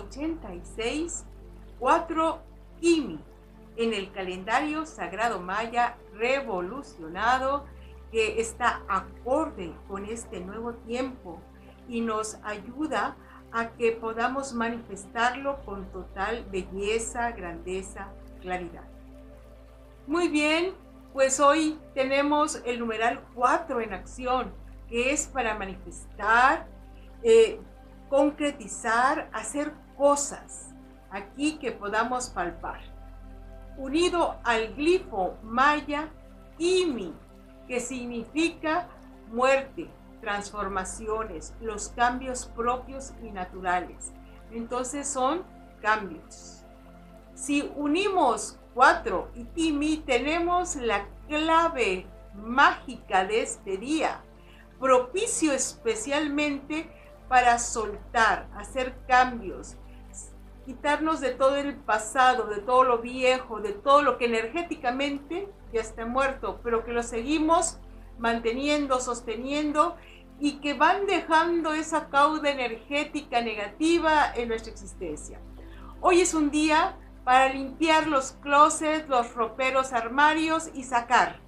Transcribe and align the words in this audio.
86, 0.00 1.24
4 1.78 2.42
Kimi 2.80 3.20
en 3.76 3.94
el 3.94 4.12
calendario 4.12 4.86
sagrado 4.86 5.40
maya 5.40 5.96
revolucionado 6.14 7.64
que 8.10 8.40
está 8.40 8.82
acorde 8.88 9.72
con 9.88 10.04
este 10.04 10.40
nuevo 10.40 10.74
tiempo 10.74 11.40
y 11.88 12.00
nos 12.00 12.38
ayuda 12.42 13.16
a 13.52 13.70
que 13.70 13.92
podamos 13.92 14.52
manifestarlo 14.52 15.64
con 15.64 15.90
total 15.90 16.44
belleza, 16.50 17.32
grandeza, 17.32 18.08
claridad. 18.40 18.84
Muy 20.06 20.28
bien, 20.28 20.74
pues 21.12 21.40
hoy 21.40 21.78
tenemos 21.94 22.62
el 22.64 22.78
numeral 22.78 23.24
4 23.34 23.80
en 23.80 23.92
acción, 23.92 24.54
que 24.88 25.12
es 25.12 25.26
para 25.26 25.56
manifestar, 25.56 26.66
eh, 27.22 27.60
concretizar, 28.08 29.28
hacer 29.32 29.72
cosas 30.00 30.70
aquí 31.10 31.58
que 31.58 31.72
podamos 31.72 32.30
palpar. 32.30 32.80
Unido 33.76 34.36
al 34.44 34.72
glifo 34.72 35.36
maya 35.42 36.08
Imi, 36.56 37.12
que 37.68 37.80
significa 37.80 38.88
muerte, 39.28 39.90
transformaciones, 40.22 41.52
los 41.60 41.90
cambios 41.90 42.46
propios 42.46 43.12
y 43.22 43.30
naturales. 43.30 44.10
Entonces 44.50 45.06
son 45.06 45.42
cambios. 45.82 46.64
Si 47.34 47.70
unimos 47.76 48.58
4 48.72 49.32
y 49.34 49.68
Imi, 49.68 49.98
tenemos 49.98 50.76
la 50.76 51.06
clave 51.28 52.06
mágica 52.34 53.26
de 53.26 53.42
este 53.42 53.76
día, 53.76 54.22
propicio 54.78 55.52
especialmente 55.52 56.90
para 57.28 57.58
soltar, 57.58 58.48
hacer 58.56 58.96
cambios, 59.06 59.76
quitarnos 60.70 61.20
de 61.20 61.30
todo 61.30 61.56
el 61.56 61.74
pasado, 61.74 62.44
de 62.44 62.60
todo 62.60 62.84
lo 62.84 62.98
viejo, 62.98 63.58
de 63.60 63.72
todo 63.72 64.02
lo 64.02 64.18
que 64.18 64.26
energéticamente 64.26 65.48
ya 65.72 65.80
está 65.80 66.06
muerto, 66.06 66.60
pero 66.62 66.84
que 66.84 66.92
lo 66.92 67.02
seguimos 67.02 67.78
manteniendo, 68.20 69.00
sosteniendo 69.00 69.96
y 70.38 70.60
que 70.60 70.74
van 70.74 71.08
dejando 71.08 71.72
esa 71.72 72.08
cauda 72.08 72.50
energética 72.50 73.40
negativa 73.40 74.32
en 74.32 74.46
nuestra 74.46 74.70
existencia. 74.70 75.40
Hoy 76.00 76.20
es 76.20 76.34
un 76.34 76.52
día 76.52 76.96
para 77.24 77.52
limpiar 77.52 78.06
los 78.06 78.36
closets, 78.40 79.08
los 79.08 79.34
roperos, 79.34 79.92
armarios 79.92 80.70
y 80.72 80.84
sacar 80.84 81.40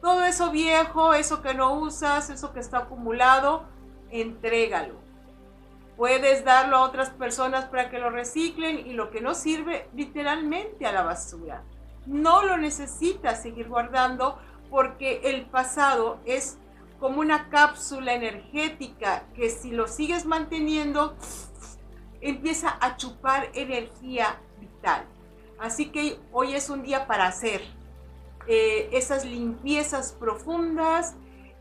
todo 0.00 0.22
eso 0.22 0.52
viejo, 0.52 1.12
eso 1.12 1.42
que 1.42 1.54
no 1.54 1.74
usas, 1.74 2.30
eso 2.30 2.52
que 2.52 2.60
está 2.60 2.78
acumulado, 2.78 3.64
entrégalo. 4.10 4.94
Puedes 6.00 6.46
darlo 6.46 6.78
a 6.78 6.84
otras 6.84 7.10
personas 7.10 7.66
para 7.66 7.90
que 7.90 7.98
lo 7.98 8.08
reciclen 8.08 8.86
y 8.86 8.94
lo 8.94 9.10
que 9.10 9.20
no 9.20 9.34
sirve 9.34 9.86
literalmente 9.94 10.86
a 10.86 10.92
la 10.92 11.02
basura. 11.02 11.62
No 12.06 12.42
lo 12.42 12.56
necesitas 12.56 13.42
seguir 13.42 13.68
guardando 13.68 14.38
porque 14.70 15.20
el 15.24 15.44
pasado 15.44 16.18
es 16.24 16.56
como 17.00 17.20
una 17.20 17.50
cápsula 17.50 18.14
energética 18.14 19.24
que 19.34 19.50
si 19.50 19.72
lo 19.72 19.88
sigues 19.88 20.24
manteniendo 20.24 21.18
empieza 22.22 22.78
a 22.80 22.96
chupar 22.96 23.50
energía 23.52 24.40
vital. 24.58 25.04
Así 25.58 25.90
que 25.90 26.18
hoy 26.32 26.54
es 26.54 26.70
un 26.70 26.82
día 26.82 27.06
para 27.06 27.26
hacer 27.26 27.60
eh, 28.46 28.88
esas 28.92 29.26
limpiezas 29.26 30.12
profundas 30.12 31.14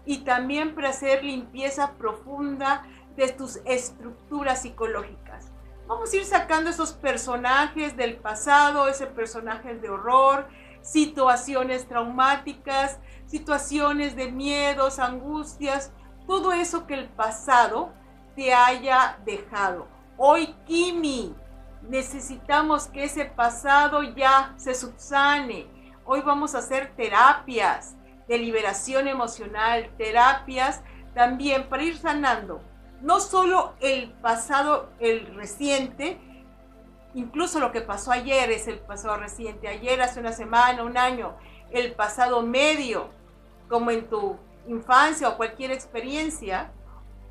y 0.05 0.19
también 0.19 0.75
para 0.75 0.91
hacer 0.91 1.25
limpieza 1.25 1.95
profunda 1.97 2.85
de 3.19 3.27
tus 3.33 3.57
estructuras 3.65 4.61
psicológicas. 4.61 5.51
Vamos 5.87 6.13
a 6.13 6.15
ir 6.15 6.25
sacando 6.25 6.69
esos 6.69 6.93
personajes 6.93 7.97
del 7.97 8.15
pasado, 8.15 8.87
ese 8.87 9.07
personaje 9.07 9.75
de 9.75 9.89
horror, 9.89 10.47
situaciones 10.81 11.85
traumáticas, 11.85 12.97
situaciones 13.25 14.15
de 14.15 14.31
miedos, 14.31 14.99
angustias, 14.99 15.91
todo 16.27 16.53
eso 16.53 16.87
que 16.87 16.93
el 16.93 17.09
pasado 17.09 17.91
te 18.37 18.53
haya 18.53 19.19
dejado. 19.25 19.87
Hoy, 20.15 20.55
Kimi, 20.65 21.35
necesitamos 21.81 22.87
que 22.87 23.03
ese 23.03 23.25
pasado 23.25 24.01
ya 24.01 24.53
se 24.55 24.73
subsane. 24.73 25.67
Hoy 26.05 26.21
vamos 26.21 26.55
a 26.55 26.59
hacer 26.59 26.93
terapias 26.95 27.95
de 28.29 28.37
liberación 28.37 29.09
emocional, 29.09 29.89
terapias 29.97 30.81
también 31.13 31.67
para 31.67 31.83
ir 31.83 31.97
sanando 31.97 32.61
no 33.01 33.19
solo 33.19 33.73
el 33.79 34.11
pasado, 34.11 34.89
el 34.99 35.35
reciente, 35.35 36.19
incluso 37.13 37.59
lo 37.59 37.71
que 37.71 37.81
pasó 37.81 38.11
ayer 38.11 38.51
es 38.51 38.67
el 38.67 38.79
pasado 38.79 39.17
reciente, 39.17 39.67
ayer, 39.67 40.01
hace 40.01 40.19
una 40.19 40.31
semana, 40.31 40.83
un 40.83 40.97
año, 40.97 41.35
el 41.71 41.93
pasado 41.93 42.41
medio, 42.41 43.09
como 43.67 43.91
en 43.91 44.07
tu 44.09 44.37
infancia 44.67 45.29
o 45.29 45.37
cualquier 45.37 45.71
experiencia, 45.71 46.71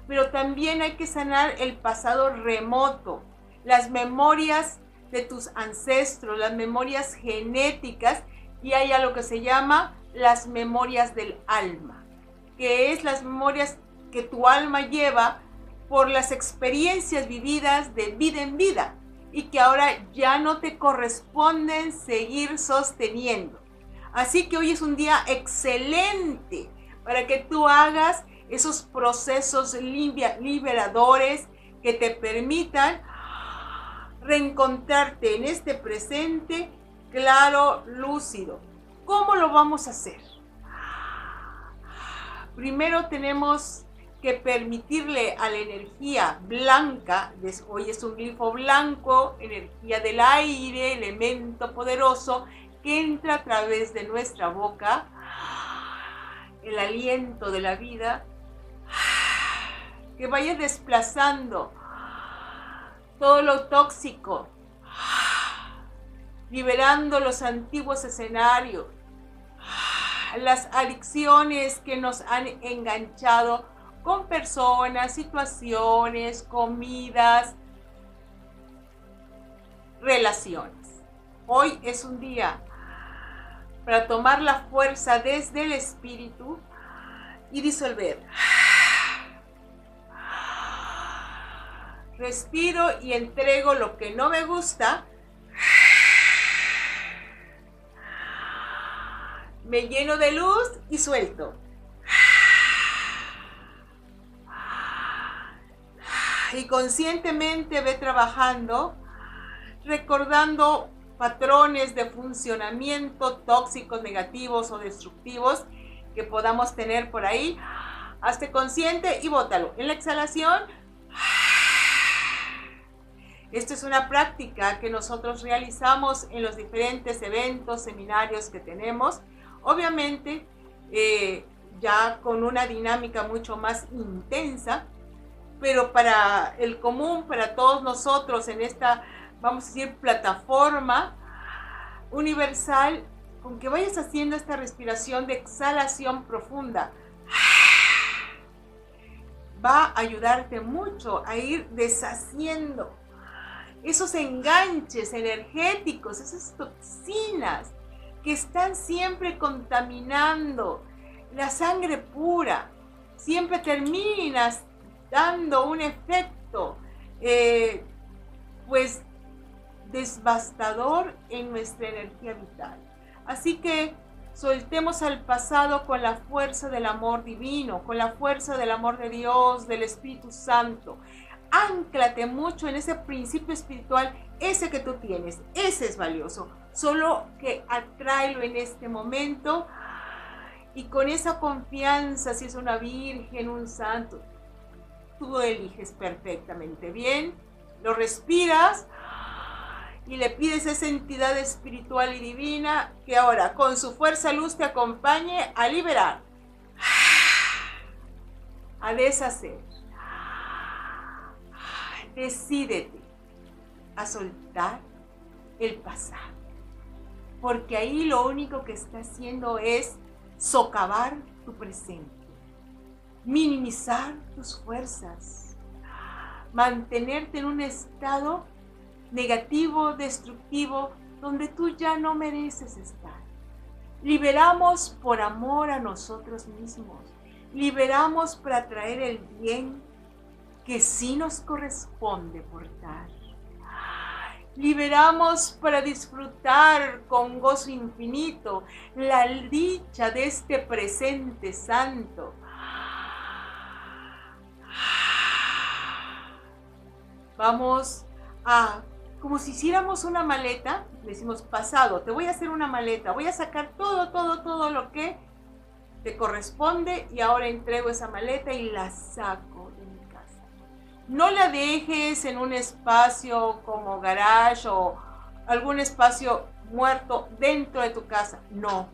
pero 0.06 0.30
también 0.30 0.80
hay 0.80 0.96
que 0.96 1.06
sanar 1.06 1.54
el 1.58 1.76
pasado 1.76 2.30
remoto, 2.30 3.22
las 3.64 3.90
memorias 3.90 4.78
de 5.10 5.22
tus 5.22 5.50
ancestros, 5.54 6.38
las 6.38 6.54
memorias 6.54 7.14
genéticas, 7.14 8.22
y 8.62 8.72
hay 8.72 8.92
algo 8.92 9.12
que 9.12 9.22
se 9.22 9.40
llama 9.40 9.94
las 10.14 10.46
memorias 10.46 11.14
del 11.14 11.38
alma, 11.46 12.04
que 12.56 12.92
es 12.92 13.04
las 13.04 13.22
memorias 13.22 13.78
que 14.10 14.22
tu 14.22 14.48
alma 14.48 14.88
lleva 14.88 15.42
por 15.88 16.08
las 16.08 16.32
experiencias 16.32 17.28
vividas 17.28 17.94
de 17.94 18.12
vida 18.12 18.42
en 18.42 18.56
vida 18.56 18.94
y 19.32 19.44
que 19.44 19.60
ahora 19.60 20.06
ya 20.12 20.38
no 20.38 20.58
te 20.58 20.78
corresponden 20.78 21.92
seguir 21.92 22.58
sosteniendo. 22.58 23.58
Así 24.12 24.48
que 24.48 24.56
hoy 24.56 24.70
es 24.70 24.82
un 24.82 24.96
día 24.96 25.18
excelente 25.26 26.70
para 27.04 27.26
que 27.26 27.38
tú 27.38 27.68
hagas 27.68 28.24
esos 28.48 28.82
procesos 28.82 29.74
liberadores 29.74 31.48
que 31.82 31.92
te 31.92 32.10
permitan 32.10 33.02
reencontrarte 34.22 35.36
en 35.36 35.44
este 35.44 35.74
presente 35.74 36.70
claro, 37.10 37.84
lúcido. 37.86 38.60
¿Cómo 39.04 39.36
lo 39.36 39.50
vamos 39.50 39.86
a 39.86 39.90
hacer? 39.90 40.20
Primero 42.56 43.08
tenemos 43.08 43.86
que 44.20 44.34
permitirle 44.34 45.36
a 45.38 45.48
la 45.48 45.58
energía 45.58 46.38
blanca, 46.42 47.32
hoy 47.68 47.88
es 47.88 48.02
un 48.02 48.16
glifo 48.16 48.52
blanco, 48.52 49.36
energía 49.38 50.00
del 50.00 50.18
aire, 50.18 50.94
elemento 50.94 51.72
poderoso, 51.72 52.46
que 52.82 53.00
entra 53.00 53.34
a 53.36 53.44
través 53.44 53.94
de 53.94 54.04
nuestra 54.04 54.48
boca, 54.48 55.06
el 56.64 56.78
aliento 56.78 57.52
de 57.52 57.60
la 57.60 57.76
vida, 57.76 58.24
que 60.16 60.26
vaya 60.26 60.56
desplazando 60.56 61.72
todo 63.20 63.42
lo 63.42 63.68
tóxico, 63.68 64.48
liberando 66.50 67.20
los 67.20 67.42
antiguos 67.42 68.04
escenarios, 68.04 68.86
las 70.38 70.68
adicciones 70.72 71.78
que 71.80 71.96
nos 71.96 72.22
han 72.22 72.48
enganchado 72.62 73.77
con 74.08 74.26
personas, 74.26 75.14
situaciones, 75.14 76.42
comidas, 76.42 77.54
relaciones. 80.00 81.02
Hoy 81.46 81.78
es 81.82 82.04
un 82.04 82.18
día 82.18 82.58
para 83.84 84.06
tomar 84.06 84.40
la 84.40 84.60
fuerza 84.70 85.18
desde 85.18 85.64
el 85.64 85.72
espíritu 85.72 86.58
y 87.52 87.60
disolver. 87.60 88.18
Respiro 92.16 93.02
y 93.02 93.12
entrego 93.12 93.74
lo 93.74 93.98
que 93.98 94.14
no 94.14 94.30
me 94.30 94.46
gusta. 94.46 95.04
Me 99.66 99.82
lleno 99.82 100.16
de 100.16 100.32
luz 100.32 100.80
y 100.88 100.96
suelto. 100.96 101.67
Y 106.52 106.66
conscientemente 106.66 107.80
ve 107.80 107.94
trabajando, 107.94 108.94
recordando 109.84 110.90
patrones 111.18 111.94
de 111.94 112.10
funcionamiento 112.10 113.38
tóxicos, 113.38 114.02
negativos 114.02 114.70
o 114.70 114.78
destructivos 114.78 115.64
que 116.14 116.24
podamos 116.24 116.74
tener 116.74 117.10
por 117.10 117.26
ahí. 117.26 117.58
Hazte 118.20 118.50
consciente 118.50 119.20
y 119.22 119.28
bótalo. 119.28 119.74
En 119.76 119.88
la 119.88 119.92
exhalación, 119.92 120.62
esta 123.52 123.74
es 123.74 123.82
una 123.82 124.08
práctica 124.08 124.80
que 124.80 124.90
nosotros 124.90 125.42
realizamos 125.42 126.26
en 126.30 126.42
los 126.42 126.56
diferentes 126.56 127.22
eventos, 127.22 127.82
seminarios 127.82 128.50
que 128.50 128.60
tenemos. 128.60 129.20
Obviamente, 129.62 130.46
eh, 130.92 131.44
ya 131.80 132.20
con 132.22 132.42
una 132.42 132.66
dinámica 132.66 133.24
mucho 133.24 133.56
más 133.56 133.86
intensa, 133.92 134.86
pero 135.60 135.92
para 135.92 136.54
el 136.58 136.78
común, 136.80 137.24
para 137.26 137.54
todos 137.54 137.82
nosotros 137.82 138.48
en 138.48 138.62
esta 138.62 139.04
vamos 139.40 139.64
a 139.64 139.66
decir, 139.68 139.94
plataforma 139.96 141.16
universal 142.10 143.04
con 143.42 143.58
que 143.58 143.68
vayas 143.68 143.96
haciendo 143.96 144.36
esta 144.36 144.56
respiración 144.56 145.26
de 145.26 145.34
exhalación 145.34 146.24
profunda. 146.24 146.92
Va 149.64 149.86
a 149.86 150.00
ayudarte 150.00 150.60
mucho 150.60 151.22
a 151.26 151.36
ir 151.36 151.68
deshaciendo 151.70 152.96
esos 153.82 154.14
enganches 154.14 155.12
energéticos, 155.12 156.20
esas 156.20 156.56
toxinas 156.56 157.72
que 158.22 158.32
están 158.32 158.74
siempre 158.74 159.38
contaminando 159.38 160.84
la 161.34 161.48
sangre 161.50 161.98
pura. 161.98 162.70
Siempre 163.16 163.58
terminas 163.58 164.62
dando 165.10 165.66
un 165.66 165.80
efecto, 165.80 166.76
eh, 167.20 167.84
pues, 168.68 169.02
devastador 169.90 171.14
en 171.30 171.50
nuestra 171.50 171.88
energía 171.88 172.34
vital. 172.34 172.78
Así 173.26 173.56
que 173.56 173.94
soltemos 174.34 175.02
al 175.02 175.20
pasado 175.20 175.86
con 175.86 176.02
la 176.02 176.16
fuerza 176.16 176.68
del 176.68 176.86
amor 176.86 177.24
divino, 177.24 177.82
con 177.84 177.98
la 177.98 178.12
fuerza 178.12 178.56
del 178.56 178.70
amor 178.70 178.98
de 178.98 179.10
Dios, 179.10 179.66
del 179.66 179.82
Espíritu 179.82 180.30
Santo. 180.30 180.98
Anclate 181.50 182.26
mucho 182.26 182.68
en 182.68 182.76
ese 182.76 182.94
principio 182.94 183.54
espiritual, 183.54 184.14
ese 184.38 184.70
que 184.70 184.80
tú 184.80 184.94
tienes, 184.94 185.40
ese 185.54 185.86
es 185.86 185.96
valioso. 185.96 186.48
Solo 186.72 187.26
que 187.40 187.64
atráelo 187.68 188.42
en 188.42 188.56
este 188.56 188.88
momento 188.88 189.66
y 190.74 190.84
con 190.84 191.08
esa 191.08 191.40
confianza, 191.40 192.34
si 192.34 192.44
es 192.44 192.54
una 192.54 192.78
virgen, 192.78 193.48
un 193.48 193.66
santo, 193.66 194.22
tú 195.18 195.40
eliges 195.40 195.92
perfectamente 195.92 196.90
bien, 196.90 197.34
lo 197.82 197.94
respiras 197.94 198.86
y 200.06 200.16
le 200.16 200.30
pides 200.30 200.66
a 200.66 200.70
esa 200.70 200.88
entidad 200.88 201.38
espiritual 201.38 202.14
y 202.14 202.20
divina 202.20 202.92
que 203.04 203.16
ahora 203.16 203.54
con 203.54 203.76
su 203.76 203.94
fuerza 203.94 204.32
luz 204.32 204.56
te 204.56 204.64
acompañe 204.64 205.52
a 205.54 205.68
liberar, 205.68 206.20
a 208.80 208.94
deshacer. 208.94 209.58
Decídete 212.14 213.00
a 213.94 214.06
soltar 214.06 214.80
el 215.60 215.76
pasado, 215.76 216.34
porque 217.40 217.76
ahí 217.76 218.06
lo 218.06 218.26
único 218.26 218.64
que 218.64 218.72
está 218.72 219.00
haciendo 219.00 219.58
es 219.58 219.96
socavar 220.36 221.16
tu 221.44 221.54
presente, 221.54 222.10
minimizar 223.24 224.14
tus 224.34 224.60
fuerzas, 224.60 225.56
mantenerte 226.52 227.38
en 227.38 227.44
un 227.44 227.60
estado 227.60 228.44
negativo, 229.10 229.94
destructivo, 229.94 230.90
donde 231.20 231.48
tú 231.48 231.70
ya 231.76 231.98
no 231.98 232.14
mereces 232.14 232.76
estar. 232.76 233.20
Liberamos 234.02 234.96
por 235.02 235.20
amor 235.20 235.70
a 235.70 235.80
nosotros 235.80 236.46
mismos. 236.46 237.12
Liberamos 237.52 238.36
para 238.36 238.68
traer 238.68 239.00
el 239.02 239.18
bien 239.40 239.82
que 240.64 240.80
sí 240.80 241.16
nos 241.16 241.40
corresponde 241.40 242.42
portar. 242.42 243.08
Liberamos 244.54 245.56
para 245.60 245.80
disfrutar 245.82 247.02
con 247.08 247.40
gozo 247.40 247.70
infinito 247.70 248.64
la 248.96 249.26
dicha 249.26 250.10
de 250.10 250.26
este 250.26 250.58
presente 250.58 251.52
santo. 251.52 252.34
Vamos 257.38 258.04
a 258.44 258.82
como 259.20 259.38
si 259.38 259.50
hiciéramos 259.50 260.04
una 260.04 260.22
maleta, 260.22 260.84
decimos 261.02 261.42
pasado, 261.42 262.02
te 262.02 262.10
voy 262.10 262.26
a 262.26 262.30
hacer 262.30 262.50
una 262.50 262.68
maleta, 262.68 263.12
voy 263.12 263.26
a 263.26 263.32
sacar 263.32 263.70
todo, 263.76 264.10
todo, 264.10 264.42
todo 264.42 264.70
lo 264.70 264.92
que 264.92 265.16
te 266.04 266.16
corresponde 266.16 267.08
y 267.12 267.20
ahora 267.20 267.48
entrego 267.48 267.90
esa 267.90 268.08
maleta 268.08 268.52
y 268.52 268.70
la 268.70 268.90
saco 268.90 269.72
de 269.76 269.86
mi 269.86 270.06
casa. 270.06 270.44
No 271.08 271.30
la 271.30 271.48
dejes 271.48 272.24
en 272.24 272.38
un 272.38 272.52
espacio 272.52 273.60
como 273.64 274.00
garage 274.00 274.68
o 274.68 274.96
algún 275.46 275.80
espacio 275.80 276.46
muerto 276.70 277.28
dentro 277.40 277.80
de 277.80 277.90
tu 277.90 278.06
casa, 278.06 278.38
no. 278.50 278.88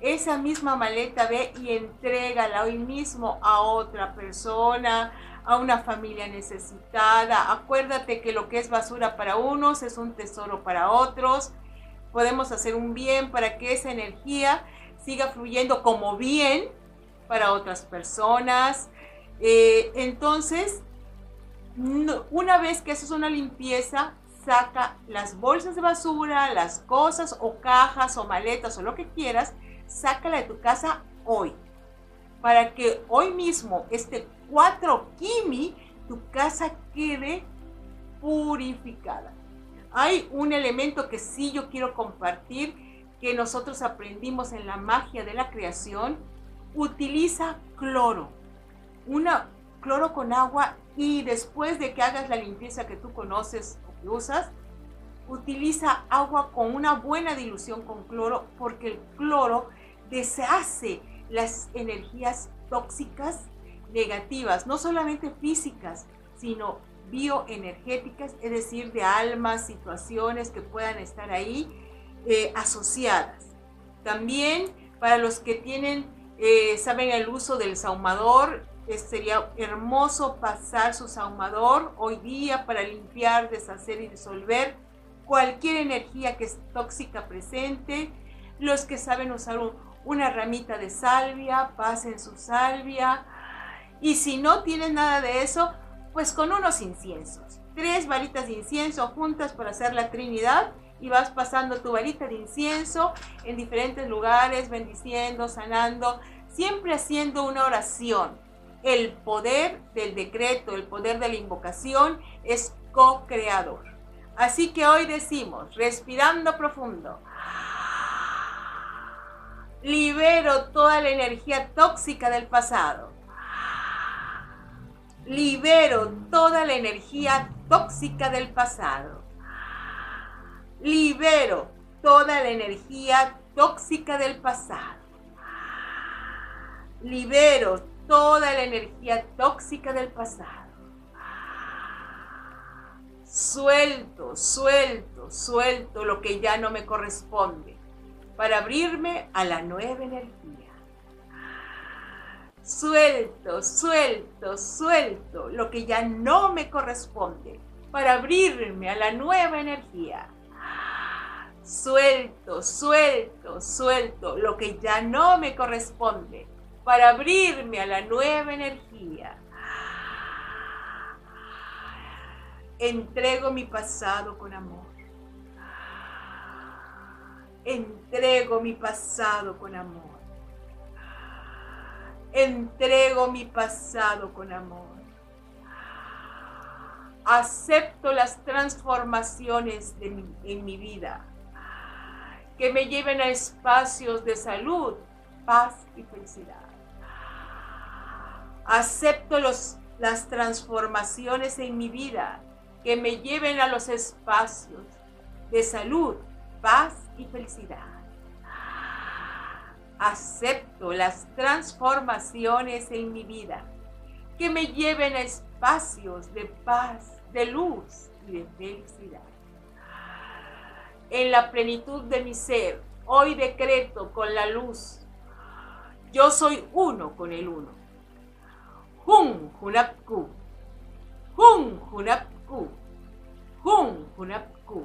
Esa 0.00 0.38
misma 0.38 0.74
maleta 0.74 1.28
ve 1.28 1.52
y 1.60 1.76
entrégala 1.76 2.64
hoy 2.64 2.78
mismo 2.78 3.38
a 3.42 3.60
otra 3.60 4.14
persona, 4.14 5.12
a 5.44 5.56
una 5.56 5.78
familia 5.78 6.26
necesitada. 6.26 7.52
Acuérdate 7.52 8.20
que 8.20 8.32
lo 8.32 8.48
que 8.48 8.58
es 8.58 8.70
basura 8.70 9.16
para 9.16 9.36
unos 9.36 9.82
es 9.82 9.98
un 9.98 10.14
tesoro 10.14 10.64
para 10.64 10.90
otros. 10.90 11.52
Podemos 12.12 12.52
hacer 12.52 12.74
un 12.74 12.94
bien 12.94 13.30
para 13.30 13.58
que 13.58 13.72
esa 13.72 13.90
energía 13.90 14.64
siga 15.04 15.28
fluyendo 15.28 15.82
como 15.82 16.16
bien 16.16 16.68
para 17.28 17.52
otras 17.52 17.82
personas. 17.82 18.88
Eh, 19.40 19.92
entonces, 19.96 20.82
una 22.30 22.58
vez 22.58 22.82
que 22.82 22.92
haces 22.92 23.10
una 23.10 23.28
limpieza, 23.28 24.14
saca 24.44 24.96
las 25.08 25.38
bolsas 25.40 25.74
de 25.74 25.80
basura, 25.80 26.52
las 26.52 26.80
cosas 26.80 27.36
o 27.40 27.60
cajas 27.60 28.16
o 28.16 28.24
maletas 28.24 28.78
o 28.78 28.82
lo 28.82 28.94
que 28.94 29.08
quieras, 29.08 29.54
sácala 29.86 30.38
de 30.38 30.44
tu 30.44 30.60
casa 30.60 31.02
hoy. 31.24 31.54
Para 32.40 32.74
que 32.74 33.02
hoy 33.08 33.30
mismo 33.32 33.86
este 33.90 34.28
4 34.50 35.06
Kimi, 35.18 35.74
tu 36.08 36.20
casa 36.30 36.72
quede 36.94 37.44
purificada. 38.20 39.32
Hay 39.92 40.28
un 40.32 40.52
elemento 40.52 41.08
que 41.08 41.18
sí 41.18 41.52
yo 41.52 41.70
quiero 41.70 41.94
compartir 41.94 42.74
que 43.20 43.34
nosotros 43.34 43.80
aprendimos 43.82 44.52
en 44.52 44.66
la 44.66 44.76
magia 44.76 45.24
de 45.24 45.34
la 45.34 45.50
creación. 45.50 46.18
Utiliza 46.74 47.58
cloro. 47.76 48.28
Una 49.06 49.48
cloro 49.80 50.12
con 50.12 50.32
agua 50.32 50.76
y 50.96 51.22
después 51.22 51.78
de 51.78 51.94
que 51.94 52.02
hagas 52.02 52.28
la 52.28 52.36
limpieza 52.36 52.86
que 52.86 52.96
tú 52.96 53.12
conoces 53.12 53.78
o 53.88 54.00
que 54.00 54.08
usas, 54.08 54.50
utiliza 55.28 56.04
agua 56.08 56.50
con 56.52 56.74
una 56.74 56.94
buena 56.94 57.34
dilución 57.34 57.82
con 57.82 58.04
cloro 58.04 58.46
porque 58.58 58.88
el 58.88 58.98
cloro 59.16 59.68
deshace 60.10 61.00
las 61.30 61.70
energías 61.74 62.50
tóxicas 62.68 63.44
negativas, 63.92 64.66
no 64.66 64.78
solamente 64.78 65.30
físicas, 65.40 66.06
sino 66.36 66.78
bioenergéticas, 67.10 68.34
es 68.42 68.50
decir, 68.50 68.92
de 68.92 69.02
almas, 69.02 69.66
situaciones 69.66 70.50
que 70.50 70.62
puedan 70.62 70.98
estar 70.98 71.30
ahí 71.30 71.70
eh, 72.26 72.52
asociadas. 72.56 73.44
También 74.02 74.72
para 74.98 75.18
los 75.18 75.38
que 75.38 75.54
tienen, 75.54 76.06
eh, 76.38 76.78
saben 76.78 77.10
el 77.10 77.28
uso 77.28 77.56
del 77.56 77.76
saumador, 77.76 78.64
sería 78.96 79.50
hermoso 79.56 80.36
pasar 80.36 80.94
su 80.94 81.08
saumador 81.08 81.92
hoy 81.96 82.16
día 82.16 82.66
para 82.66 82.82
limpiar, 82.82 83.48
deshacer 83.50 84.00
y 84.00 84.08
disolver 84.08 84.76
cualquier 85.24 85.76
energía 85.76 86.36
que 86.36 86.44
es 86.44 86.58
tóxica 86.72 87.26
presente. 87.28 88.10
Los 88.58 88.84
que 88.84 88.98
saben 88.98 89.32
usar 89.32 89.58
una 90.04 90.30
ramita 90.30 90.78
de 90.78 90.90
salvia, 90.90 91.72
pasen 91.76 92.18
su 92.18 92.36
salvia, 92.36 93.24
y 94.04 94.16
si 94.16 94.36
no 94.36 94.64
tienes 94.64 94.92
nada 94.92 95.22
de 95.22 95.42
eso, 95.42 95.72
pues 96.12 96.34
con 96.34 96.52
unos 96.52 96.82
inciensos. 96.82 97.62
Tres 97.74 98.06
varitas 98.06 98.48
de 98.48 98.52
incienso 98.52 99.08
juntas 99.08 99.54
para 99.54 99.70
hacer 99.70 99.94
la 99.94 100.10
Trinidad 100.10 100.74
y 101.00 101.08
vas 101.08 101.30
pasando 101.30 101.80
tu 101.80 101.92
varita 101.92 102.26
de 102.26 102.34
incienso 102.34 103.14
en 103.44 103.56
diferentes 103.56 104.06
lugares, 104.06 104.68
bendiciendo, 104.68 105.48
sanando, 105.48 106.20
siempre 106.48 106.92
haciendo 106.92 107.44
una 107.44 107.64
oración. 107.64 108.38
El 108.82 109.12
poder 109.12 109.80
del 109.94 110.14
decreto, 110.14 110.74
el 110.74 110.82
poder 110.82 111.18
de 111.18 111.28
la 111.28 111.36
invocación 111.36 112.20
es 112.44 112.74
co-creador. 112.92 113.86
Así 114.36 114.74
que 114.74 114.86
hoy 114.86 115.06
decimos, 115.06 115.74
respirando 115.76 116.58
profundo, 116.58 117.20
libero 119.82 120.66
toda 120.66 121.00
la 121.00 121.08
energía 121.08 121.70
tóxica 121.74 122.28
del 122.28 122.48
pasado 122.48 123.14
Libero 125.26 126.10
toda 126.30 126.66
la 126.66 126.74
energía 126.74 127.48
tóxica 127.68 128.28
del 128.28 128.52
pasado. 128.52 129.22
Libero 130.80 131.70
toda 132.02 132.42
la 132.42 132.50
energía 132.50 133.38
tóxica 133.54 134.18
del 134.18 134.36
pasado. 134.36 135.00
Libero 137.02 137.80
toda 138.06 138.52
la 138.52 138.64
energía 138.64 139.24
tóxica 139.38 139.94
del 139.94 140.08
pasado. 140.08 140.64
Suelto, 143.24 144.36
suelto, 144.36 145.30
suelto 145.30 146.04
lo 146.04 146.20
que 146.20 146.40
ya 146.40 146.58
no 146.58 146.70
me 146.70 146.84
corresponde 146.84 147.78
para 148.36 148.58
abrirme 148.58 149.30
a 149.32 149.44
la 149.44 149.62
nueva 149.62 150.04
energía. 150.04 150.63
Suelto, 152.64 153.62
suelto, 153.62 154.56
suelto 154.56 155.50
lo 155.50 155.70
que 155.70 155.84
ya 155.84 156.00
no 156.00 156.54
me 156.54 156.70
corresponde 156.70 157.60
para 157.90 158.14
abrirme 158.14 158.88
a 158.88 158.96
la 158.96 159.12
nueva 159.12 159.60
energía. 159.60 160.30
Suelto, 161.62 162.62
suelto, 162.62 163.60
suelto 163.60 164.38
lo 164.38 164.56
que 164.56 164.78
ya 164.78 165.02
no 165.02 165.36
me 165.36 165.54
corresponde 165.54 166.46
para 166.84 167.10
abrirme 167.10 167.80
a 167.80 167.86
la 167.86 168.00
nueva 168.00 168.54
energía. 168.54 169.36
Entrego 172.78 173.50
mi 173.50 173.64
pasado 173.64 174.38
con 174.38 174.54
amor. 174.54 174.86
Entrego 177.66 178.58
mi 178.62 178.72
pasado 178.72 179.58
con 179.58 179.74
amor. 179.74 180.13
Entrego 182.34 183.30
mi 183.30 183.44
pasado 183.44 184.34
con 184.34 184.52
amor. 184.52 184.88
Acepto 187.24 188.12
las 188.12 188.44
transformaciones 188.44 189.94
en 190.00 190.64
mi 190.64 190.76
vida 190.76 191.24
que 192.58 192.72
me 192.72 192.86
lleven 192.86 193.20
a 193.20 193.28
espacios 193.28 194.24
de 194.24 194.36
salud, 194.36 194.94
paz 195.46 195.86
y 195.96 196.02
felicidad. 196.02 196.68
Acepto 198.64 199.38
los, 199.40 199.78
las 199.98 200.28
transformaciones 200.28 201.58
en 201.58 201.78
mi 201.78 201.88
vida 201.88 202.40
que 202.82 202.96
me 202.96 203.18
lleven 203.18 203.60
a 203.60 203.68
los 203.68 203.88
espacios 203.88 204.82
de 205.50 205.62
salud, 205.62 206.16
paz 206.60 206.94
y 207.16 207.26
felicidad. 207.26 208.03
Acepto 210.04 210.92
las 210.92 211.26
transformaciones 211.34 212.90
en 212.90 213.10
mi 213.14 213.24
vida 213.24 213.64
que 214.36 214.50
me 214.50 214.66
lleven 214.66 215.14
a 215.14 215.22
espacios 215.22 216.30
de 216.34 216.44
paz, 216.44 217.22
de 217.32 217.46
luz 217.46 218.10
y 218.28 218.32
de 218.32 218.46
felicidad. 218.58 219.22
En 221.08 221.30
la 221.30 221.50
plenitud 221.50 222.02
de 222.02 222.22
mi 222.22 222.34
ser, 222.34 222.82
hoy 223.06 223.34
decreto 223.34 224.12
con 224.12 224.34
la 224.34 224.44
luz, 224.44 225.06
yo 226.12 226.30
soy 226.30 226.62
uno 226.74 227.16
con 227.16 227.32
el 227.32 227.48
uno. 227.48 227.70
Hun 229.06 229.52
Hunapku. 229.58 230.28
Hun 231.34 231.80
Hunapku. 231.90 232.68
Hun 233.64 234.06
Hunapku. 234.18 234.84